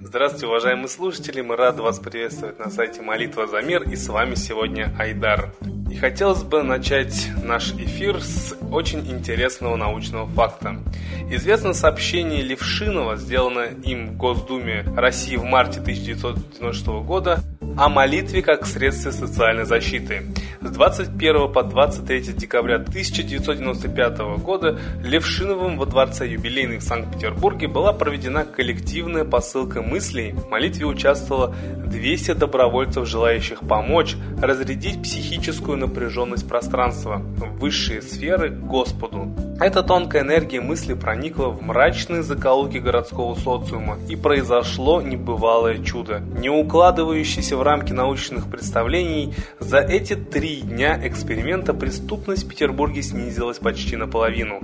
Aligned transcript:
Здравствуйте, 0.00 0.46
уважаемые 0.46 0.88
слушатели! 0.88 1.40
Мы 1.40 1.56
рады 1.56 1.82
вас 1.82 1.98
приветствовать 1.98 2.58
на 2.58 2.70
сайте 2.70 3.02
Молитва 3.02 3.46
за 3.46 3.60
мир 3.62 3.82
и 3.82 3.96
с 3.96 4.08
вами 4.08 4.36
сегодня 4.36 4.94
Айдар. 4.98 5.52
И 5.90 5.96
хотелось 5.96 6.42
бы 6.42 6.62
начать 6.62 7.30
наш 7.42 7.72
эфир 7.72 8.20
с 8.20 8.56
очень 8.70 9.00
интересного 9.10 9.76
научного 9.76 10.26
факта. 10.28 10.76
Известно 11.30 11.72
сообщение 11.72 12.42
Левшинова, 12.42 13.16
сделанное 13.16 13.74
им 13.84 14.08
в 14.08 14.16
Госдуме 14.16 14.84
России 14.96 15.36
в 15.36 15.44
марте 15.44 15.80
1996 15.80 16.86
года, 17.04 17.42
о 17.76 17.88
молитве 17.88 18.42
как 18.42 18.66
средстве 18.66 19.12
социальной 19.12 19.64
защиты. 19.64 20.22
С 20.64 20.70
21 20.70 21.52
по 21.52 21.62
23 21.62 22.32
декабря 22.32 22.76
1995 22.76 24.18
года 24.42 24.78
Левшиновым 25.02 25.76
во 25.76 25.84
дворце 25.84 26.26
юбилейных 26.26 26.80
в 26.80 26.84
Санкт-Петербурге 26.84 27.68
была 27.68 27.92
проведена 27.92 28.46
коллективная 28.46 29.26
посылка 29.26 29.82
мыслей. 29.82 30.32
В 30.32 30.48
молитве 30.48 30.86
участвовало 30.86 31.54
200 31.84 32.32
добровольцев, 32.32 33.06
желающих 33.06 33.60
помочь 33.60 34.16
разрядить 34.40 35.02
психическую 35.02 35.76
напряженность 35.76 36.48
пространства 36.48 37.18
высшие 37.60 38.00
сферы 38.00 38.48
Господу. 38.48 39.34
Эта 39.60 39.82
тонкая 39.82 40.22
энергия 40.22 40.60
мысли 40.60 40.94
проникла 40.94 41.48
в 41.48 41.62
мрачные 41.62 42.22
закоулки 42.22 42.78
городского 42.78 43.34
социума 43.36 43.98
и 44.08 44.16
произошло 44.16 45.00
небывалое 45.00 45.82
чудо. 45.84 46.20
Не 46.38 46.50
укладывающийся 46.50 47.56
в 47.56 47.62
рамки 47.62 47.92
научных 47.92 48.50
представлений, 48.50 49.34
за 49.60 49.78
эти 49.78 50.16
три 50.16 50.53
дня 50.60 50.98
эксперимента 51.06 51.74
преступность 51.74 52.44
в 52.44 52.48
Петербурге 52.48 53.02
снизилась 53.02 53.58
почти 53.58 53.96
наполовину. 53.96 54.60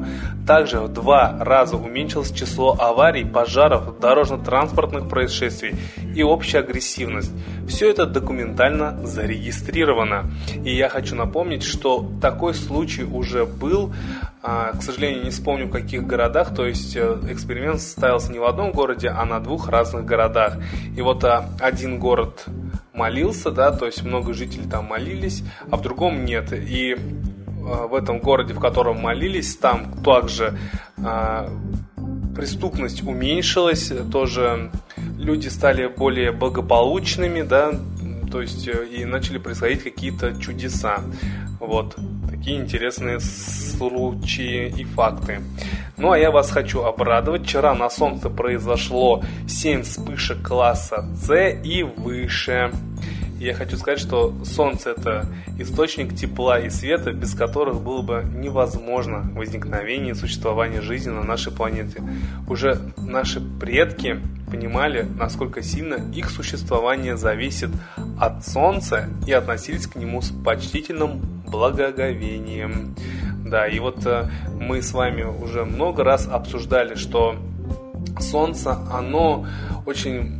Также 0.46 0.80
в 0.80 0.88
два 0.88 1.36
раза 1.40 1.76
уменьшилось 1.76 2.32
число 2.32 2.76
аварий, 2.78 3.24
пожаров, 3.24 3.98
дорожно-транспортных 4.00 5.08
происшествий 5.08 5.74
и 6.14 6.22
общая 6.22 6.58
агрессивность. 6.58 7.32
Все 7.68 7.90
это 7.90 8.06
документально 8.06 9.06
зарегистрировано. 9.06 10.30
И 10.64 10.74
я 10.74 10.88
хочу 10.88 11.14
напомнить, 11.14 11.62
что 11.62 12.10
такой 12.20 12.54
случай 12.54 13.04
уже 13.04 13.44
был, 13.46 13.92
а, 14.42 14.72
к 14.72 14.82
сожалению, 14.82 15.24
не 15.24 15.30
вспомню 15.30 15.66
в 15.66 15.70
каких 15.70 16.06
городах, 16.06 16.54
то 16.54 16.66
есть 16.66 16.96
э, 16.96 17.18
эксперимент 17.28 17.80
ставился 17.80 18.32
не 18.32 18.38
в 18.38 18.44
одном 18.44 18.72
городе, 18.72 19.08
а 19.08 19.24
на 19.24 19.38
двух 19.38 19.68
разных 19.68 20.04
городах. 20.06 20.56
И 20.96 21.02
вот 21.02 21.24
а, 21.24 21.48
один 21.60 21.98
город 21.98 22.46
молился, 23.00 23.50
да, 23.50 23.70
то 23.72 23.86
есть 23.86 24.02
много 24.02 24.34
жителей 24.34 24.68
там 24.68 24.84
молились, 24.84 25.42
а 25.70 25.76
в 25.76 25.80
другом 25.80 26.24
нет. 26.26 26.52
И 26.52 26.92
э, 26.92 26.98
в 27.56 27.94
этом 27.94 28.18
городе, 28.18 28.52
в 28.52 28.60
котором 28.60 29.00
молились, 29.00 29.56
там 29.56 29.94
также 30.04 30.58
э, 30.98 31.48
преступность 32.36 33.02
уменьшилась, 33.02 33.90
тоже 34.12 34.70
люди 35.18 35.48
стали 35.48 35.86
более 35.86 36.32
благополучными, 36.32 37.40
да, 37.40 37.72
то 38.30 38.42
есть 38.42 38.68
э, 38.68 38.86
и 38.86 39.06
начали 39.06 39.38
происходить 39.38 39.82
какие-то 39.82 40.38
чудеса. 40.38 41.00
Вот 41.58 41.96
такие 42.40 42.58
интересные 42.58 43.20
случаи 43.20 44.72
и 44.74 44.84
факты. 44.84 45.40
Ну 45.98 46.10
а 46.10 46.18
я 46.18 46.30
вас 46.30 46.50
хочу 46.50 46.80
обрадовать. 46.80 47.44
Вчера 47.44 47.74
на 47.74 47.90
Солнце 47.90 48.30
произошло 48.30 49.22
7 49.46 49.82
вспышек 49.82 50.42
класса 50.42 51.04
С 51.14 51.34
и 51.62 51.82
выше. 51.82 52.72
Я 53.40 53.54
хочу 53.54 53.78
сказать, 53.78 53.98
что 53.98 54.34
Солнце 54.44 54.90
это 54.90 55.26
источник 55.58 56.14
тепла 56.14 56.60
и 56.60 56.68
света, 56.68 57.14
без 57.14 57.34
которых 57.34 57.80
было 57.80 58.02
бы 58.02 58.22
невозможно 58.34 59.30
возникновение 59.34 60.12
и 60.12 60.14
существование 60.14 60.82
жизни 60.82 61.08
на 61.08 61.22
нашей 61.22 61.50
планете. 61.50 62.02
Уже 62.46 62.92
наши 62.98 63.40
предки 63.40 64.20
понимали, 64.50 65.08
насколько 65.18 65.62
сильно 65.62 65.94
их 66.14 66.28
существование 66.28 67.16
зависит 67.16 67.70
от 68.18 68.44
Солнца 68.46 69.08
и 69.26 69.32
относились 69.32 69.86
к 69.86 69.96
нему 69.96 70.20
с 70.20 70.30
почтительным 70.44 71.22
благоговением. 71.46 72.94
Да, 73.46 73.66
и 73.66 73.78
вот 73.78 74.04
э, 74.04 74.28
мы 74.60 74.82
с 74.82 74.92
вами 74.92 75.22
уже 75.22 75.64
много 75.64 76.04
раз 76.04 76.28
обсуждали, 76.30 76.94
что 76.94 77.36
Солнце, 78.18 78.76
оно 78.92 79.46
очень 79.86 80.39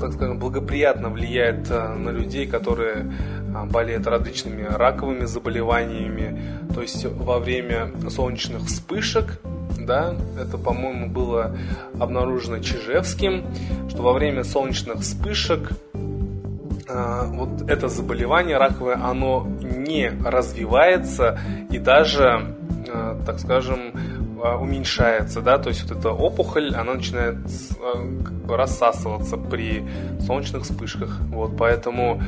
так 0.00 0.14
скажем, 0.14 0.38
благоприятно 0.38 1.10
влияет 1.10 1.70
э, 1.70 1.94
на 1.94 2.10
людей, 2.10 2.46
которые 2.46 3.12
э, 3.54 3.64
болеют 3.66 4.06
различными 4.06 4.64
раковыми 4.64 5.26
заболеваниями. 5.26 6.40
То 6.74 6.82
есть 6.82 7.04
во 7.04 7.38
время 7.38 7.92
солнечных 8.08 8.62
вспышек, 8.62 9.40
да, 9.78 10.14
это, 10.40 10.58
по-моему, 10.58 11.08
было 11.08 11.56
обнаружено 11.98 12.58
Чижевским, 12.58 13.44
что 13.88 14.02
во 14.02 14.12
время 14.12 14.44
солнечных 14.44 15.00
вспышек 15.00 15.72
э, 16.88 17.22
вот 17.28 17.68
это 17.68 17.88
заболевание 17.88 18.56
раковое, 18.56 18.96
оно 18.96 19.46
не 19.60 20.10
развивается 20.24 21.38
и 21.70 21.78
даже, 21.78 22.54
так 23.26 23.38
скажем, 23.38 23.92
уменьшается, 24.40 25.40
да, 25.40 25.58
то 25.58 25.68
есть 25.68 25.82
вот 25.82 25.98
эта 25.98 26.10
опухоль, 26.10 26.74
она 26.74 26.94
начинает 26.94 27.36
а, 27.80 28.22
как 28.24 28.32
бы 28.32 28.56
рассасываться 28.56 29.36
при 29.36 29.84
солнечных 30.20 30.62
вспышках, 30.62 31.18
вот, 31.28 31.56
поэтому 31.56 32.22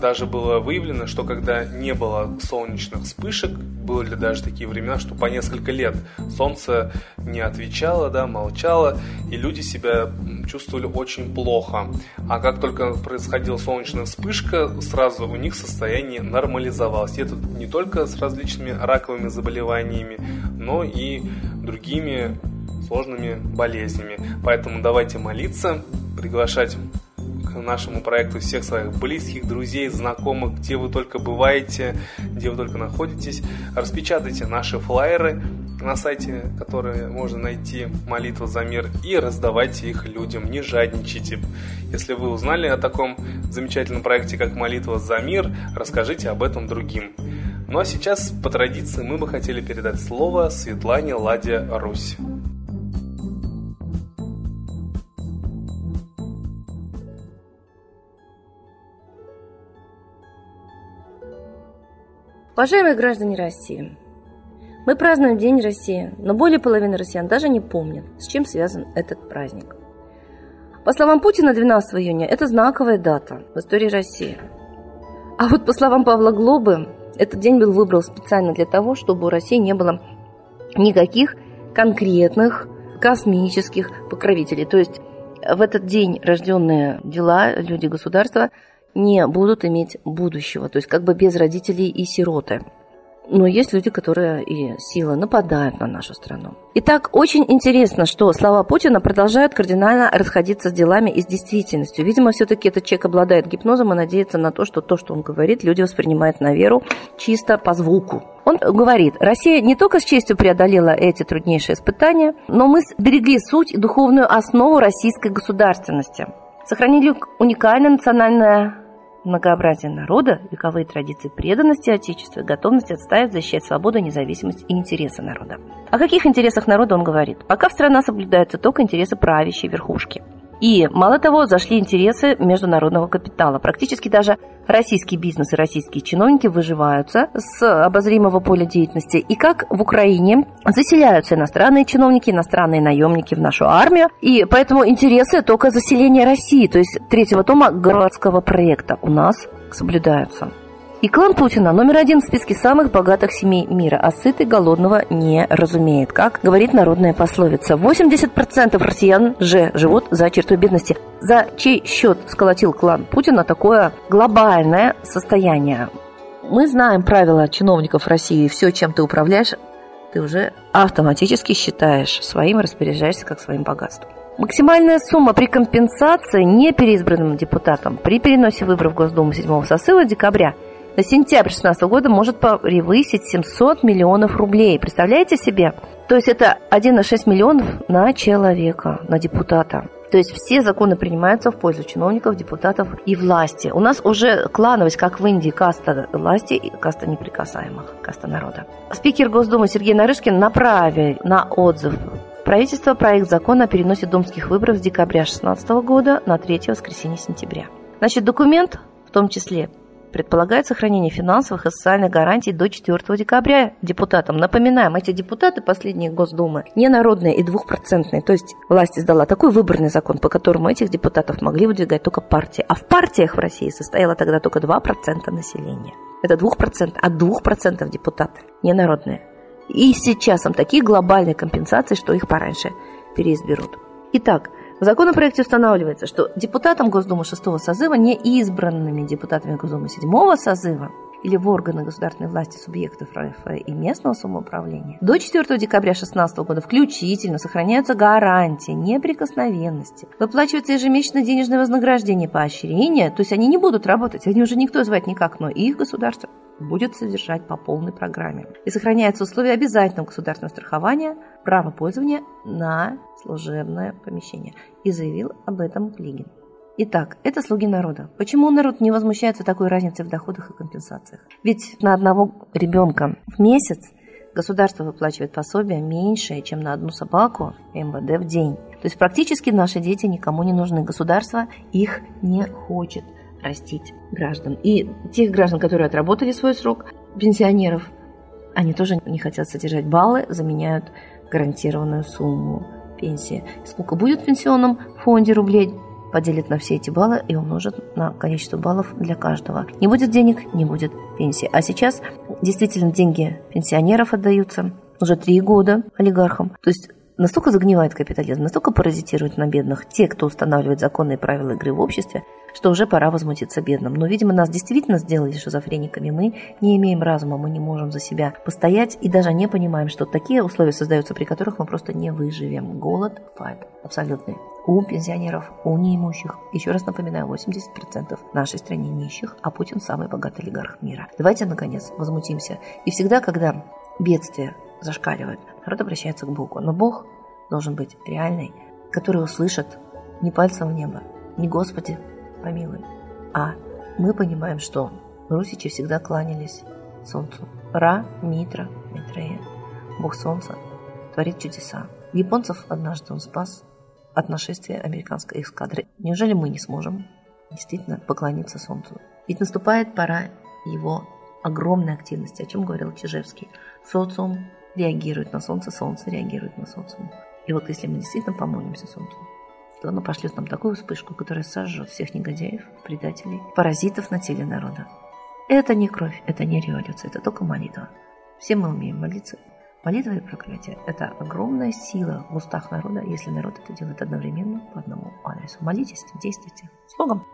даже 0.00 0.26
было 0.26 0.58
выявлено, 0.58 1.06
что 1.06 1.24
когда 1.24 1.64
не 1.64 1.94
было 1.94 2.38
солнечных 2.42 3.02
вспышек, 3.02 3.50
были 3.84 4.14
даже 4.14 4.42
такие 4.42 4.66
времена, 4.66 4.98
что 4.98 5.14
по 5.14 5.26
несколько 5.26 5.70
лет 5.70 5.94
солнце 6.36 6.92
не 7.18 7.40
отвечало, 7.40 8.10
да, 8.10 8.26
молчало, 8.26 8.98
и 9.30 9.36
люди 9.36 9.60
себя 9.60 10.10
чувствовали 10.48 10.86
очень 10.86 11.34
плохо. 11.34 11.88
А 12.28 12.40
как 12.40 12.60
только 12.60 12.94
происходила 12.94 13.56
солнечная 13.56 14.04
вспышка, 14.04 14.70
сразу 14.80 15.28
у 15.28 15.36
них 15.36 15.54
состояние 15.54 16.22
нормализовалось. 16.22 17.18
И 17.18 17.22
это 17.22 17.34
не 17.34 17.66
только 17.66 18.06
с 18.06 18.18
различными 18.18 18.70
раковыми 18.70 19.28
заболеваниями, 19.28 20.18
но 20.56 20.82
и 20.82 21.22
другими 21.64 22.38
сложными 22.86 23.34
болезнями. 23.34 24.18
Поэтому 24.42 24.82
давайте 24.82 25.18
молиться, 25.18 25.82
приглашать 26.16 26.76
к 27.16 27.56
нашему 27.56 28.00
проекту 28.00 28.40
всех 28.40 28.64
своих 28.64 28.92
близких, 28.98 29.46
друзей, 29.46 29.88
знакомых, 29.88 30.58
где 30.58 30.76
вы 30.76 30.90
только 30.90 31.18
бываете, 31.18 31.96
где 32.18 32.50
вы 32.50 32.56
только 32.56 32.78
находитесь. 32.78 33.42
Распечатайте 33.74 34.46
наши 34.46 34.78
флайеры 34.78 35.40
на 35.80 35.96
сайте, 35.96 36.50
которые 36.58 37.08
можно 37.08 37.38
найти 37.38 37.88
«Молитва 38.08 38.46
за 38.46 38.64
мир», 38.64 38.88
и 39.04 39.16
раздавайте 39.16 39.90
их 39.90 40.06
людям, 40.06 40.50
не 40.50 40.62
жадничайте. 40.62 41.40
Если 41.92 42.14
вы 42.14 42.30
узнали 42.30 42.66
о 42.66 42.76
таком 42.76 43.16
замечательном 43.50 44.02
проекте, 44.02 44.36
как 44.38 44.54
«Молитва 44.54 44.98
за 44.98 45.18
мир», 45.18 45.50
расскажите 45.76 46.30
об 46.30 46.42
этом 46.42 46.66
другим. 46.66 47.12
Ну 47.74 47.80
а 47.80 47.84
сейчас, 47.84 48.30
по 48.30 48.50
традиции, 48.50 49.02
мы 49.02 49.18
бы 49.18 49.26
хотели 49.26 49.60
передать 49.60 49.98
слово 49.98 50.48
Светлане 50.48 51.16
Ладе 51.16 51.58
Русь. 51.72 52.16
Уважаемые 62.52 62.94
граждане 62.94 63.34
России, 63.34 63.98
мы 64.86 64.94
празднуем 64.94 65.36
День 65.36 65.60
России, 65.60 66.14
но 66.18 66.32
более 66.32 66.60
половины 66.60 66.96
россиян 66.96 67.26
даже 67.26 67.48
не 67.48 67.58
помнят, 67.60 68.04
с 68.20 68.28
чем 68.28 68.44
связан 68.44 68.86
этот 68.94 69.28
праздник. 69.28 69.74
По 70.84 70.92
словам 70.92 71.18
Путина, 71.18 71.52
12 71.52 72.00
июня– 72.00 72.26
это 72.30 72.46
знаковая 72.46 72.98
дата 72.98 73.42
в 73.52 73.58
истории 73.58 73.88
России. 73.88 74.38
А 75.38 75.48
вот 75.48 75.66
по 75.66 75.72
словам 75.72 76.04
Павла 76.04 76.30
Глобы, 76.30 76.86
этот 77.16 77.40
день 77.40 77.58
был 77.58 77.72
выбран 77.72 78.02
специально 78.02 78.52
для 78.52 78.66
того, 78.66 78.94
чтобы 78.94 79.26
у 79.26 79.30
России 79.30 79.56
не 79.56 79.74
было 79.74 80.00
никаких 80.76 81.36
конкретных 81.74 82.68
космических 83.00 83.90
покровителей. 84.08 84.64
То 84.64 84.78
есть 84.78 85.00
в 85.46 85.60
этот 85.60 85.86
день 85.86 86.20
рожденные 86.22 87.00
дела, 87.04 87.54
люди 87.54 87.86
государства 87.86 88.50
не 88.94 89.26
будут 89.26 89.64
иметь 89.64 89.98
будущего, 90.04 90.68
то 90.68 90.76
есть 90.76 90.88
как 90.88 91.02
бы 91.02 91.14
без 91.14 91.36
родителей 91.36 91.88
и 91.88 92.04
сироты. 92.04 92.62
Но 93.28 93.46
есть 93.46 93.72
люди, 93.72 93.90
которые 93.90 94.44
и 94.44 94.74
силы 94.78 95.16
нападают 95.16 95.80
на 95.80 95.86
нашу 95.86 96.14
страну. 96.14 96.54
Итак, 96.74 97.08
очень 97.12 97.44
интересно, 97.48 98.04
что 98.04 98.32
слова 98.32 98.62
Путина 98.64 99.00
продолжают 99.00 99.54
кардинально 99.54 100.10
расходиться 100.12 100.68
с 100.68 100.72
делами 100.72 101.10
и 101.10 101.22
с 101.22 101.26
действительностью. 101.26 102.04
Видимо, 102.04 102.32
все-таки 102.32 102.68
этот 102.68 102.84
человек 102.84 103.06
обладает 103.06 103.46
гипнозом 103.46 103.92
и 103.92 103.96
надеется 103.96 104.36
на 104.36 104.52
то, 104.52 104.64
что 104.64 104.82
то, 104.82 104.96
что 104.96 105.14
он 105.14 105.22
говорит, 105.22 105.64
люди 105.64 105.80
воспринимают 105.80 106.40
на 106.40 106.54
веру 106.54 106.82
чисто 107.16 107.56
по 107.56 107.72
звуку. 107.72 108.22
Он 108.44 108.58
говорит, 108.58 109.14
Россия 109.20 109.62
не 109.62 109.74
только 109.74 110.00
с 110.00 110.04
честью 110.04 110.36
преодолела 110.36 110.90
эти 110.90 111.22
труднейшие 111.22 111.74
испытания, 111.74 112.34
но 112.48 112.66
мы 112.66 112.82
берегли 112.98 113.38
суть 113.38 113.72
и 113.72 113.78
духовную 113.78 114.30
основу 114.30 114.80
российской 114.80 115.30
государственности. 115.30 116.26
Сохранили 116.66 117.14
уникальное 117.38 117.90
национальное 117.90 118.83
Многообразие 119.24 119.90
народа, 119.90 120.42
вековые 120.50 120.84
традиции 120.84 121.30
преданности 121.34 121.88
Отечеству 121.88 122.42
и 122.42 122.44
готовность 122.44 122.90
отстаивать, 122.90 123.32
защищать 123.32 123.64
свободу, 123.64 123.98
независимость 123.98 124.66
и 124.68 124.74
интересы 124.74 125.22
народа. 125.22 125.58
О 125.90 125.98
каких 125.98 126.26
интересах 126.26 126.66
народа 126.66 126.94
он 126.94 127.04
говорит? 127.04 127.38
Пока 127.46 127.70
в 127.70 127.72
страна 127.72 128.02
соблюдаются 128.02 128.58
только 128.58 128.82
интересы 128.82 129.16
правящей 129.16 129.70
верхушки. 129.70 130.22
И, 130.60 130.88
мало 130.90 131.18
того, 131.18 131.46
зашли 131.46 131.78
интересы 131.78 132.36
международного 132.38 133.06
капитала. 133.06 133.58
Практически 133.58 134.08
даже 134.08 134.38
российский 134.66 135.16
бизнес 135.16 135.52
и 135.52 135.56
российские 135.56 136.02
чиновники 136.02 136.46
выживаются 136.46 137.28
с 137.34 137.84
обозримого 137.84 138.40
поля 138.40 138.64
деятельности. 138.64 139.18
И 139.18 139.34
как 139.34 139.66
в 139.70 139.80
Украине 139.80 140.46
заселяются 140.64 141.34
иностранные 141.34 141.84
чиновники, 141.84 142.30
иностранные 142.30 142.80
наемники 142.80 143.34
в 143.34 143.40
нашу 143.40 143.66
армию. 143.66 144.08
И 144.20 144.44
поэтому 144.48 144.86
интересы 144.86 145.42
только 145.42 145.70
заселения 145.70 146.24
России, 146.24 146.66
то 146.66 146.78
есть 146.78 146.98
третьего 147.10 147.44
тома 147.44 147.70
городского 147.70 148.40
проекта 148.40 148.98
у 149.02 149.10
нас 149.10 149.36
соблюдаются. 149.70 150.50
И 151.04 151.08
клан 151.08 151.34
Путина 151.34 151.74
номер 151.74 151.98
один 151.98 152.22
в 152.22 152.24
списке 152.24 152.54
самых 152.54 152.90
богатых 152.90 153.30
семей 153.30 153.66
мира, 153.66 154.00
а 154.02 154.10
сытый 154.10 154.46
голодного 154.46 155.04
не 155.10 155.46
разумеет, 155.50 156.14
как 156.14 156.40
говорит 156.42 156.72
народная 156.72 157.12
пословица. 157.12 157.74
80% 157.74 158.82
россиян 158.82 159.36
же 159.38 159.70
живут 159.74 160.06
за 160.10 160.30
чертой 160.30 160.56
бедности. 160.56 160.96
За 161.20 161.48
чей 161.58 161.84
счет 161.84 162.16
сколотил 162.28 162.72
клан 162.72 163.04
Путина 163.04 163.44
такое 163.44 163.92
глобальное 164.08 164.96
состояние? 165.02 165.90
Мы 166.44 166.66
знаем 166.68 167.02
правила 167.02 167.48
чиновников 167.48 168.06
России. 168.06 168.48
Все, 168.48 168.72
чем 168.72 168.94
ты 168.94 169.02
управляешь, 169.02 169.52
ты 170.14 170.22
уже 170.22 170.54
автоматически 170.72 171.52
считаешь 171.52 172.18
своим, 172.24 172.60
распоряжаешься 172.60 173.26
как 173.26 173.40
своим 173.40 173.62
богатством. 173.62 174.08
Максимальная 174.38 175.00
сумма 175.00 175.34
при 175.34 175.48
компенсации 175.48 176.44
непереизбранным 176.44 177.36
депутатам 177.36 177.98
при 177.98 178.18
переносе 178.18 178.64
выборов 178.64 178.92
в 178.94 178.96
Госдуму 178.96 179.34
7 179.34 179.64
сосыва 179.64 180.06
декабря– 180.06 180.54
на 180.96 181.02
сентябрь 181.02 181.50
2016 181.50 181.82
года 181.82 182.08
может 182.08 182.38
превысить 182.38 183.24
700 183.24 183.82
миллионов 183.82 184.36
рублей. 184.36 184.78
Представляете 184.78 185.36
себе? 185.36 185.74
То 186.08 186.14
есть 186.16 186.28
это 186.28 186.58
1,6 186.70 187.28
миллионов 187.28 187.66
на 187.88 188.12
человека, 188.12 189.00
на 189.08 189.18
депутата. 189.18 189.88
То 190.10 190.18
есть 190.18 190.30
все 190.32 190.62
законы 190.62 190.94
принимаются 190.94 191.50
в 191.50 191.56
пользу 191.56 191.82
чиновников, 191.82 192.36
депутатов 192.36 192.88
и 193.04 193.16
власти. 193.16 193.72
У 193.74 193.80
нас 193.80 194.00
уже 194.04 194.46
клановость, 194.48 194.96
как 194.96 195.18
в 195.18 195.26
Индии, 195.26 195.50
каста 195.50 196.08
власти 196.12 196.54
и 196.54 196.70
каста 196.70 197.08
неприкасаемых, 197.08 197.96
каста 198.00 198.28
народа. 198.28 198.66
Спикер 198.92 199.28
Госдумы 199.28 199.66
Сергей 199.66 199.94
Нарышкин 199.94 200.38
направил 200.38 201.18
на 201.24 201.48
отзыв 201.50 201.94
правительство 202.44 202.94
проект 202.94 203.28
закона 203.28 203.64
о 203.64 203.66
переносе 203.66 204.06
думских 204.06 204.50
выборов 204.50 204.76
с 204.76 204.80
декабря 204.80 205.22
2016 205.22 205.68
года 205.84 206.22
на 206.26 206.38
3 206.38 206.60
воскресенье 206.68 207.18
сентября. 207.18 207.66
Значит, 207.98 208.22
документ 208.22 208.78
в 209.08 209.10
том 209.10 209.28
числе 209.28 209.68
предполагает 210.14 210.64
сохранение 210.68 211.10
финансовых 211.10 211.66
и 211.66 211.70
социальных 211.70 212.12
гарантий 212.12 212.52
до 212.52 212.68
4 212.68 212.98
декабря 213.18 213.72
депутатам. 213.82 214.36
Напоминаем, 214.36 214.94
эти 214.94 215.10
депутаты 215.10 215.60
последние 215.60 216.12
Госдумы 216.12 216.66
не 216.76 216.88
народные 216.88 217.34
и 217.34 217.42
двухпроцентные. 217.42 218.22
То 218.22 218.32
есть 218.32 218.54
власть 218.68 218.96
издала 218.96 219.26
такой 219.26 219.50
выборный 219.50 219.88
закон, 219.88 220.18
по 220.18 220.28
которому 220.28 220.70
этих 220.70 220.88
депутатов 220.88 221.42
могли 221.42 221.66
выдвигать 221.66 222.04
только 222.04 222.20
партии. 222.20 222.64
А 222.68 222.76
в 222.76 222.86
партиях 222.86 223.34
в 223.34 223.40
России 223.40 223.70
состояло 223.70 224.14
тогда 224.14 224.38
только 224.38 224.60
2% 224.60 225.30
населения. 225.32 225.94
Это 226.22 226.34
2%, 226.34 226.94
а 227.02 227.10
2% 227.10 227.90
депутаты, 227.90 228.40
не 228.62 228.72
народные. 228.72 229.20
И 229.68 229.92
сейчас 229.94 230.42
там 230.42 230.54
такие 230.54 230.84
глобальные 230.84 231.34
компенсации, 231.34 231.96
что 231.96 232.12
их 232.12 232.28
пораньше 232.28 232.70
переизберут. 233.16 233.78
Итак, 234.12 234.50
в 234.84 234.86
законопроекте 234.86 235.40
устанавливается, 235.40 236.06
что 236.06 236.30
депутатам 236.36 236.90
Госдумы 236.90 237.24
6 237.24 237.42
созыва, 237.58 237.94
не 237.94 238.14
избранными 238.14 239.06
депутатами 239.06 239.56
Госдумы 239.56 239.88
7 239.88 240.36
созыва 240.36 240.90
или 241.22 241.38
в 241.38 241.48
органы 241.48 241.84
государственной 241.84 242.28
власти 242.28 242.58
субъектов 242.58 243.08
РФ 243.16 243.46
и 243.66 243.72
местного 243.72 244.12
самоуправления, 244.12 244.98
до 245.00 245.18
4 245.18 245.58
декабря 245.58 245.92
2016 245.92 246.36
года 246.40 246.60
включительно 246.60 247.38
сохраняются 247.38 247.94
гарантии 247.94 248.72
неприкосновенности, 248.72 250.06
выплачивается 250.18 250.74
ежемесячное 250.74 251.24
денежное 251.24 251.60
вознаграждение 251.60 252.28
поощрения, 252.28 253.08
то 253.08 253.20
есть 253.20 253.32
они 253.32 253.46
не 253.46 253.56
будут 253.56 253.86
работать, 253.86 254.26
они 254.26 254.42
уже 254.42 254.54
никто 254.54 254.84
звать 254.84 255.06
никак, 255.06 255.40
но 255.40 255.48
их 255.48 255.78
государство 255.78 256.28
будет 256.60 256.94
содержать 256.94 257.46
по 257.46 257.56
полной 257.56 257.92
программе. 257.92 258.46
И 258.64 258.70
сохраняются 258.70 259.24
условия 259.24 259.52
обязательного 259.52 260.06
государственного 260.06 260.52
страхования 260.52 261.16
права 261.44 261.70
пользования 261.70 262.22
на 262.44 262.98
служебное 263.22 263.94
помещение. 264.04 264.54
И 264.84 264.90
заявил 264.90 265.32
об 265.46 265.60
этом 265.60 265.92
Клигин. 265.92 266.26
Итак, 266.76 267.18
это 267.22 267.40
слуги 267.40 267.68
народа. 267.68 268.10
Почему 268.18 268.50
народ 268.50 268.80
не 268.80 268.90
возмущается 268.90 269.44
такой 269.44 269.68
разницей 269.68 270.04
в 270.04 270.08
доходах 270.08 270.50
и 270.50 270.54
компенсациях? 270.54 271.20
Ведь 271.44 271.76
на 271.80 271.94
одного 271.94 272.48
ребенка 272.52 273.16
в 273.26 273.40
месяц 273.40 273.92
государство 274.34 274.82
выплачивает 274.82 275.32
пособие 275.32 275.80
меньшее, 275.80 276.42
чем 276.42 276.60
на 276.60 276.72
одну 276.72 276.90
собаку 276.90 277.54
МВД 277.74 278.20
в 278.20 278.26
день. 278.26 278.56
То 278.56 278.86
есть 278.86 278.98
практически 278.98 279.50
наши 279.50 279.78
дети 279.78 280.06
никому 280.06 280.42
не 280.42 280.52
нужны. 280.52 280.82
Государство 280.82 281.46
их 281.72 282.00
не 282.22 282.42
хочет 282.42 283.04
растить 283.44 283.92
граждан. 284.10 284.58
И 284.62 284.90
тех 285.12 285.30
граждан, 285.30 285.60
которые 285.60 285.86
отработали 285.86 286.32
свой 286.32 286.54
срок, 286.54 286.86
пенсионеров, 287.18 287.90
они 288.54 288.72
тоже 288.72 289.00
не 289.04 289.18
хотят 289.18 289.48
содержать 289.48 289.86
баллы, 289.86 290.26
заменяют 290.28 290.92
гарантированную 291.30 292.04
сумму 292.04 292.66
пенсии. 292.98 293.44
Сколько 293.64 293.96
будет 293.96 294.22
в 294.22 294.24
пенсионном 294.24 294.78
фонде 294.98 295.32
рублей, 295.32 295.74
поделит 296.12 296.48
на 296.48 296.58
все 296.58 296.76
эти 296.76 296.90
баллы 296.90 297.22
и 297.26 297.34
умножит 297.34 297.96
на 297.96 298.12
количество 298.12 298.56
баллов 298.56 298.94
для 298.98 299.16
каждого. 299.16 299.66
Не 299.80 299.88
будет 299.88 300.10
денег, 300.10 300.54
не 300.54 300.64
будет 300.64 300.92
пенсии. 301.18 301.50
А 301.52 301.60
сейчас 301.60 302.00
действительно 302.40 302.92
деньги 302.92 303.40
пенсионеров 303.52 304.14
отдаются 304.14 304.70
уже 305.00 305.16
три 305.16 305.40
года 305.40 305.82
олигархам. 305.98 306.50
То 306.62 306.70
есть 306.70 306.90
настолько 307.16 307.50
загнивает 307.50 307.94
капитализм, 307.94 308.42
настолько 308.42 308.72
паразитирует 308.72 309.36
на 309.36 309.46
бедных 309.46 309.86
те, 309.86 310.08
кто 310.08 310.26
устанавливает 310.26 310.80
законные 310.80 311.18
правила 311.18 311.52
игры 311.52 311.72
в 311.72 311.80
обществе, 311.80 312.24
что 312.54 312.70
уже 312.70 312.86
пора 312.86 313.10
возмутиться 313.10 313.60
бедным. 313.60 313.94
Но, 313.94 314.06
видимо, 314.06 314.32
нас 314.32 314.48
действительно 314.48 314.98
сделали 314.98 315.32
шизофрениками. 315.32 316.10
Мы 316.10 316.34
не 316.60 316.76
имеем 316.76 317.02
разума, 317.02 317.36
мы 317.36 317.50
не 317.50 317.60
можем 317.60 317.90
за 317.90 318.00
себя 318.00 318.34
постоять 318.44 318.96
и 319.00 319.08
даже 319.08 319.32
не 319.32 319.48
понимаем, 319.48 319.88
что 319.88 320.06
такие 320.06 320.42
условия 320.42 320.72
создаются, 320.72 321.14
при 321.14 321.24
которых 321.24 321.58
мы 321.58 321.66
просто 321.66 321.92
не 321.92 322.12
выживем. 322.12 322.78
Голод 322.78 323.20
бывает 323.36 323.58
абсолютный. 323.82 324.36
У 324.66 324.82
пенсионеров, 324.82 325.52
у 325.64 325.76
неимущих. 325.76 326.38
Еще 326.52 326.70
раз 326.70 326.86
напоминаю, 326.86 327.26
80% 327.26 328.16
в 328.16 328.34
нашей 328.34 328.58
стране 328.58 328.88
нищих, 328.88 329.36
а 329.42 329.50
Путин 329.50 329.80
самый 329.80 330.08
богатый 330.08 330.42
олигарх 330.42 330.80
мира. 330.80 331.08
Давайте, 331.18 331.44
наконец, 331.44 331.92
возмутимся. 331.98 332.58
И 332.86 332.90
всегда, 332.90 333.20
когда 333.20 333.64
бедствие 333.98 334.54
зашкаливает, 334.84 335.40
народ 335.64 335.80
обращается 335.80 336.26
к 336.26 336.32
Богу. 336.32 336.60
Но 336.60 336.72
Бог 336.72 337.06
должен 337.50 337.74
быть 337.74 337.96
реальный, 338.06 338.52
который 338.90 339.22
услышит 339.22 339.78
не 340.22 340.30
пальцем 340.30 340.68
в 340.68 340.72
небо, 340.72 341.02
не 341.36 341.48
Господи, 341.48 341.98
помилуй. 342.42 342.80
А 343.32 343.54
мы 343.98 344.14
понимаем, 344.14 344.58
что 344.58 344.92
русичи 345.28 345.68
всегда 345.68 345.98
кланялись 345.98 346.62
солнцу. 347.04 347.48
Ра, 347.72 348.06
Митра, 348.22 348.68
Митрея, 348.92 349.40
бог 350.00 350.14
солнца, 350.14 350.56
творит 351.14 351.38
чудеса. 351.38 351.88
Японцев 352.12 352.64
однажды 352.68 353.12
он 353.12 353.20
спас 353.20 353.64
от 354.14 354.28
нашествия 354.28 354.80
американской 354.80 355.42
эскадры. 355.42 355.88
Неужели 355.98 356.32
мы 356.32 356.48
не 356.48 356.58
сможем 356.58 357.06
действительно 357.50 357.98
поклониться 357.98 358.58
солнцу? 358.58 359.00
Ведь 359.26 359.40
наступает 359.40 359.94
пора 359.94 360.28
его 360.64 361.08
огромной 361.42 361.94
активности, 361.94 362.42
о 362.42 362.46
чем 362.46 362.64
говорил 362.64 362.92
Чижевский. 362.92 363.48
Социум 363.84 364.46
реагирует 364.74 365.32
на 365.32 365.40
солнце, 365.40 365.70
солнце 365.70 366.10
реагирует 366.10 366.56
на 366.58 366.66
социум. 366.66 367.10
И 367.46 367.52
вот 367.52 367.68
если 367.68 367.86
мы 367.86 367.96
действительно 367.96 368.36
помолимся 368.36 368.86
солнцу, 368.86 369.16
то 369.82 369.88
оно 369.88 370.00
пошлет 370.00 370.34
нам 370.36 370.46
такую 370.46 370.74
вспышку, 370.74 371.14
которая 371.14 371.44
сожжет 371.44 371.90
всех 371.90 372.14
негодяев, 372.14 372.62
предателей, 372.84 373.40
паразитов 373.54 374.10
на 374.10 374.18
теле 374.18 374.44
народа. 374.44 374.86
Это 375.48 375.74
не 375.74 375.88
кровь, 375.88 376.22
это 376.26 376.44
не 376.44 376.60
революция, 376.60 377.10
это 377.10 377.20
только 377.20 377.44
молитва. 377.44 377.90
Все 378.38 378.56
мы 378.56 378.70
умеем 378.70 379.00
молиться. 379.00 379.38
Молитва 379.84 380.12
и 380.12 380.20
проклятие– 380.20 380.78
это 380.86 381.12
огромная 381.20 381.70
сила 381.70 382.26
в 382.30 382.36
устах 382.36 382.70
народа, 382.70 383.02
если 383.02 383.28
народ 383.28 383.60
это 383.62 383.74
делает 383.74 384.00
одновременно 384.00 384.60
по 384.72 384.80
одному 384.80 385.12
адресу. 385.22 385.58
Молитесь, 385.60 386.02
действуйте. 386.22 386.70
С 386.86 386.96
Богом! 386.96 387.33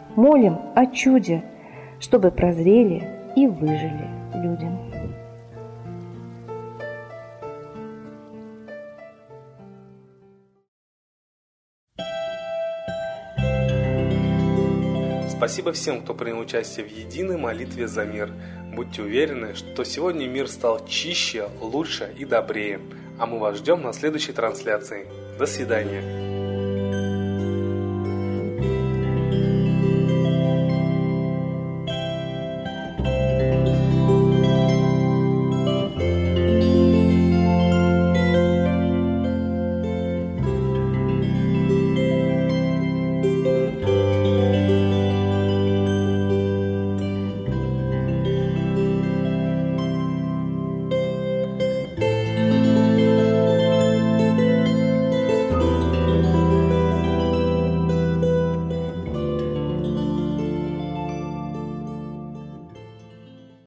молим 0.15 0.57
о 0.75 0.85
чуде, 0.87 1.43
чтобы 1.99 2.31
прозрели 2.31 3.07
и 3.35 3.47
выжили 3.47 4.07
людям. 4.35 4.79
Спасибо 15.41 15.73
всем, 15.73 16.01
кто 16.01 16.13
принял 16.13 16.39
участие 16.39 16.85
в 16.85 16.89
единой 16.89 17.35
молитве 17.35 17.87
за 17.87 18.05
мир. 18.05 18.31
Будьте 18.75 19.01
уверены, 19.01 19.55
что 19.55 19.83
сегодня 19.83 20.27
мир 20.27 20.47
стал 20.47 20.85
чище, 20.85 21.49
лучше 21.59 22.13
и 22.15 22.25
добрее. 22.25 22.79
А 23.17 23.25
мы 23.25 23.39
вас 23.39 23.57
ждем 23.57 23.81
на 23.81 23.91
следующей 23.91 24.33
трансляции. 24.33 25.07
До 25.39 25.47
свидания. 25.47 26.40